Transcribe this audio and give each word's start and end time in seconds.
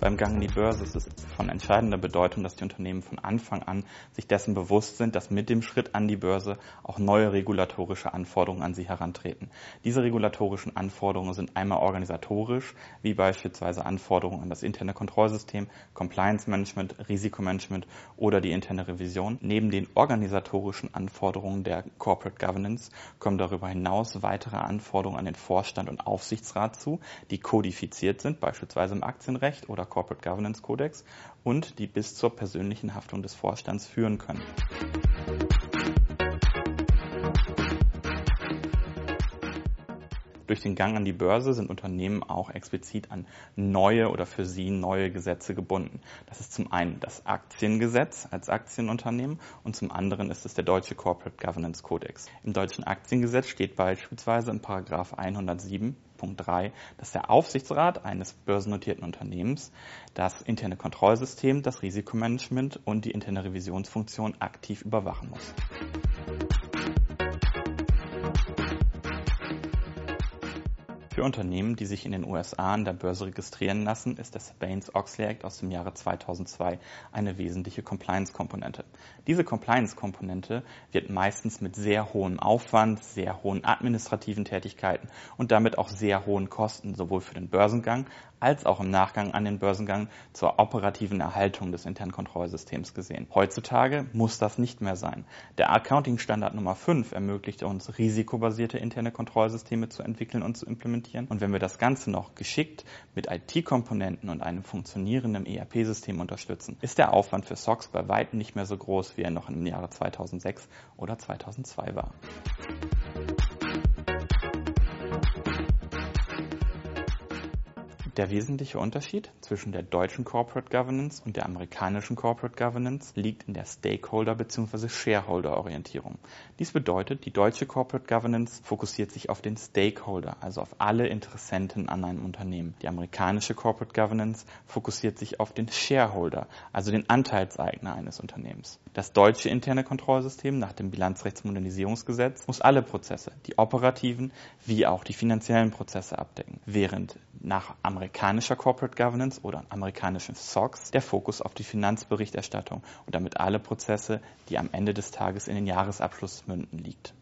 Beim 0.00 0.16
Gang 0.16 0.36
in 0.36 0.40
die 0.40 0.48
Börse 0.48 0.84
ist 0.84 0.94
es 0.94 1.10
von 1.26 1.48
entscheidender 1.48 1.98
Bedeutung, 1.98 2.44
dass 2.44 2.54
die 2.54 2.62
Unternehmen 2.62 3.02
von 3.02 3.18
Anfang 3.18 3.64
an 3.64 3.84
sich 4.12 4.28
dessen 4.28 4.54
bewusst 4.54 4.96
sind, 4.96 5.16
dass 5.16 5.32
mit 5.32 5.48
dem 5.48 5.60
Schritt 5.60 5.96
an 5.96 6.06
die 6.06 6.16
Börse 6.16 6.56
auch 6.84 6.98
neue 6.98 7.32
regulatorische 7.32 8.14
Anforderungen 8.14 8.62
an 8.62 8.74
sie 8.74 8.88
herantreten. 8.88 9.50
Diese 9.82 10.04
regulatorischen 10.04 10.76
Anforderungen 10.76 11.34
sind 11.34 11.56
einmal 11.56 11.78
organisatorisch, 11.78 12.74
wie 13.02 13.14
beispielsweise 13.14 13.84
Anforderungen 13.84 14.40
an 14.42 14.50
das 14.50 14.62
interne 14.62 14.94
Kontrollsystem, 14.94 15.66
Compliance 15.94 16.48
Management, 16.48 16.94
Risikomanagement 17.08 17.88
oder 18.16 18.40
die 18.40 18.52
interne 18.52 18.86
Revision. 18.86 19.38
Neben 19.40 19.72
den 19.72 19.88
organisatorischen 19.94 20.94
Anforderungen 20.94 21.64
der 21.64 21.82
Corporate 21.98 22.38
Governance 22.38 22.92
kommen 23.18 23.38
darüber 23.38 23.66
hinaus 23.66 24.22
weitere 24.22 24.58
Anforderungen 24.58 25.18
an 25.18 25.24
den 25.24 25.34
Vorstand 25.34 25.88
und 25.88 26.06
Aufsichtsrat 26.06 26.76
zu, 26.76 27.00
die 27.32 27.38
kodifiziert 27.38 28.20
sind, 28.20 28.38
beispielsweise 28.38 28.94
im 28.94 29.02
Aktienrecht 29.02 29.68
oder 29.68 29.87
Corporate 29.88 30.28
Governance 30.28 30.62
Codex 30.62 31.04
und 31.44 31.78
die 31.78 31.86
bis 31.86 32.14
zur 32.14 32.34
persönlichen 32.34 32.94
Haftung 32.94 33.22
des 33.22 33.34
Vorstands 33.34 33.86
führen 33.86 34.18
können. 34.18 34.42
Durch 40.48 40.60
den 40.60 40.74
Gang 40.74 40.96
an 40.96 41.04
die 41.04 41.12
Börse 41.12 41.52
sind 41.52 41.68
Unternehmen 41.68 42.22
auch 42.22 42.48
explizit 42.48 43.12
an 43.12 43.26
neue 43.54 44.08
oder 44.08 44.24
für 44.24 44.46
sie 44.46 44.70
neue 44.70 45.10
Gesetze 45.10 45.54
gebunden. 45.54 46.00
Das 46.26 46.40
ist 46.40 46.54
zum 46.54 46.72
einen 46.72 47.00
das 47.00 47.26
Aktiengesetz 47.26 48.26
als 48.30 48.48
Aktienunternehmen 48.48 49.40
und 49.62 49.76
zum 49.76 49.92
anderen 49.92 50.30
ist 50.30 50.46
es 50.46 50.54
der 50.54 50.64
deutsche 50.64 50.94
Corporate 50.94 51.36
Governance 51.36 51.82
Codex. 51.82 52.28
Im 52.44 52.54
deutschen 52.54 52.84
Aktiengesetz 52.84 53.46
steht 53.48 53.76
beispielsweise 53.76 54.50
in 54.50 54.60
Paragraph 54.60 55.12
107 55.12 55.94
Punkt 56.16 56.46
3, 56.46 56.72
dass 56.96 57.12
der 57.12 57.30
Aufsichtsrat 57.30 58.06
eines 58.06 58.32
börsennotierten 58.32 59.04
Unternehmens 59.04 59.70
das 60.14 60.40
interne 60.40 60.76
Kontrollsystem, 60.76 61.62
das 61.62 61.82
Risikomanagement 61.82 62.80
und 62.86 63.04
die 63.04 63.10
interne 63.10 63.44
Revisionsfunktion 63.44 64.34
aktiv 64.40 64.80
überwachen 64.80 65.28
muss. 65.28 65.54
Für 71.18 71.24
Unternehmen, 71.24 71.74
die 71.74 71.84
sich 71.84 72.06
in 72.06 72.12
den 72.12 72.24
USA 72.24 72.74
an 72.74 72.84
der 72.84 72.92
Börse 72.92 73.26
registrieren 73.26 73.82
lassen, 73.82 74.18
ist 74.18 74.34
der 74.34 74.40
Sarbanes-Oxley 74.40 75.26
Act 75.26 75.44
aus 75.44 75.58
dem 75.58 75.72
Jahre 75.72 75.92
2002 75.92 76.78
eine 77.10 77.38
wesentliche 77.38 77.82
Compliance-Komponente. 77.82 78.84
Diese 79.26 79.42
Compliance-Komponente 79.42 80.62
wird 80.92 81.10
meistens 81.10 81.60
mit 81.60 81.74
sehr 81.74 82.12
hohem 82.12 82.38
Aufwand, 82.38 83.02
sehr 83.02 83.42
hohen 83.42 83.64
administrativen 83.64 84.44
Tätigkeiten 84.44 85.08
und 85.36 85.50
damit 85.50 85.76
auch 85.76 85.88
sehr 85.88 86.24
hohen 86.24 86.50
Kosten 86.50 86.94
sowohl 86.94 87.20
für 87.20 87.34
den 87.34 87.48
Börsengang 87.48 88.06
als 88.40 88.66
auch 88.66 88.80
im 88.80 88.90
Nachgang 88.90 89.32
an 89.32 89.44
den 89.44 89.58
Börsengang 89.58 90.08
zur 90.32 90.58
operativen 90.58 91.20
Erhaltung 91.20 91.72
des 91.72 91.86
internen 91.86 92.12
Kontrollsystems 92.12 92.94
gesehen. 92.94 93.26
Heutzutage 93.34 94.06
muss 94.12 94.38
das 94.38 94.58
nicht 94.58 94.80
mehr 94.80 94.96
sein. 94.96 95.24
Der 95.58 95.72
Accounting-Standard 95.72 96.54
Nummer 96.54 96.74
5 96.74 97.12
ermöglicht 97.12 97.62
uns, 97.62 97.98
risikobasierte 97.98 98.78
interne 98.78 99.12
Kontrollsysteme 99.12 99.88
zu 99.88 100.02
entwickeln 100.02 100.42
und 100.42 100.56
zu 100.56 100.66
implementieren 100.66 100.88
implementieren. 100.88 101.26
Und 101.26 101.40
wenn 101.40 101.52
wir 101.52 101.58
das 101.58 101.78
Ganze 101.78 102.10
noch 102.10 102.34
geschickt 102.34 102.84
mit 103.14 103.28
IT-Komponenten 103.30 104.30
und 104.30 104.42
einem 104.42 104.62
funktionierenden 104.62 105.46
ERP-System 105.46 106.20
unterstützen, 106.20 106.76
ist 106.80 106.98
der 106.98 107.12
Aufwand 107.12 107.46
für 107.46 107.56
SOX 107.56 107.88
bei 107.88 108.08
weitem 108.08 108.38
nicht 108.38 108.56
mehr 108.56 108.66
so 108.66 108.76
groß, 108.76 109.16
wie 109.16 109.22
er 109.22 109.30
noch 109.30 109.48
im 109.48 109.66
Jahre 109.66 109.90
2006 109.90 110.68
oder 110.96 111.18
2002 111.18 111.94
war. 111.94 112.12
Der 118.18 118.30
wesentliche 118.30 118.80
Unterschied 118.80 119.30
zwischen 119.42 119.70
der 119.70 119.84
deutschen 119.84 120.24
Corporate 120.24 120.68
Governance 120.76 121.22
und 121.24 121.36
der 121.36 121.46
amerikanischen 121.46 122.16
Corporate 122.16 122.56
Governance 122.56 123.12
liegt 123.14 123.44
in 123.44 123.54
der 123.54 123.64
Stakeholder- 123.64 124.34
bzw. 124.34 124.88
Shareholder-Orientierung. 124.88 126.18
Dies 126.58 126.72
bedeutet, 126.72 127.26
die 127.26 127.30
deutsche 127.30 127.64
Corporate 127.64 128.08
Governance 128.12 128.60
fokussiert 128.64 129.12
sich 129.12 129.30
auf 129.30 129.40
den 129.40 129.56
Stakeholder, 129.56 130.36
also 130.40 130.62
auf 130.62 130.74
alle 130.78 131.06
Interessenten 131.06 131.88
an 131.88 132.04
einem 132.04 132.24
Unternehmen. 132.24 132.74
Die 132.82 132.88
amerikanische 132.88 133.54
Corporate 133.54 133.94
Governance 133.94 134.46
fokussiert 134.66 135.16
sich 135.16 135.38
auf 135.38 135.52
den 135.52 135.68
Shareholder, 135.68 136.48
also 136.72 136.90
den 136.90 137.08
Anteilseigner 137.08 137.94
eines 137.94 138.18
Unternehmens. 138.18 138.80
Das 138.94 139.12
deutsche 139.12 139.48
interne 139.48 139.84
Kontrollsystem 139.84 140.58
nach 140.58 140.72
dem 140.72 140.90
Bilanzrechtsmodernisierungsgesetz 140.90 142.48
muss 142.48 142.60
alle 142.60 142.82
Prozesse, 142.82 143.30
die 143.46 143.58
operativen 143.58 144.32
wie 144.66 144.88
auch 144.88 145.04
die 145.04 145.12
finanziellen 145.12 145.70
Prozesse 145.70 146.18
abdecken, 146.18 146.58
während 146.66 147.16
nach 147.40 147.74
amerikanischer 147.82 148.56
Corporate 148.56 148.96
Governance 148.96 149.40
oder 149.42 149.64
amerikanischen 149.68 150.34
SOX 150.34 150.90
der 150.90 151.02
Fokus 151.02 151.40
auf 151.40 151.54
die 151.54 151.64
Finanzberichterstattung 151.64 152.82
und 153.06 153.14
damit 153.14 153.38
alle 153.38 153.58
Prozesse, 153.58 154.20
die 154.48 154.58
am 154.58 154.68
Ende 154.72 154.94
des 154.94 155.10
Tages 155.10 155.48
in 155.48 155.54
den 155.54 155.66
Jahresabschluss 155.66 156.46
münden, 156.46 156.78
liegt. 156.78 157.14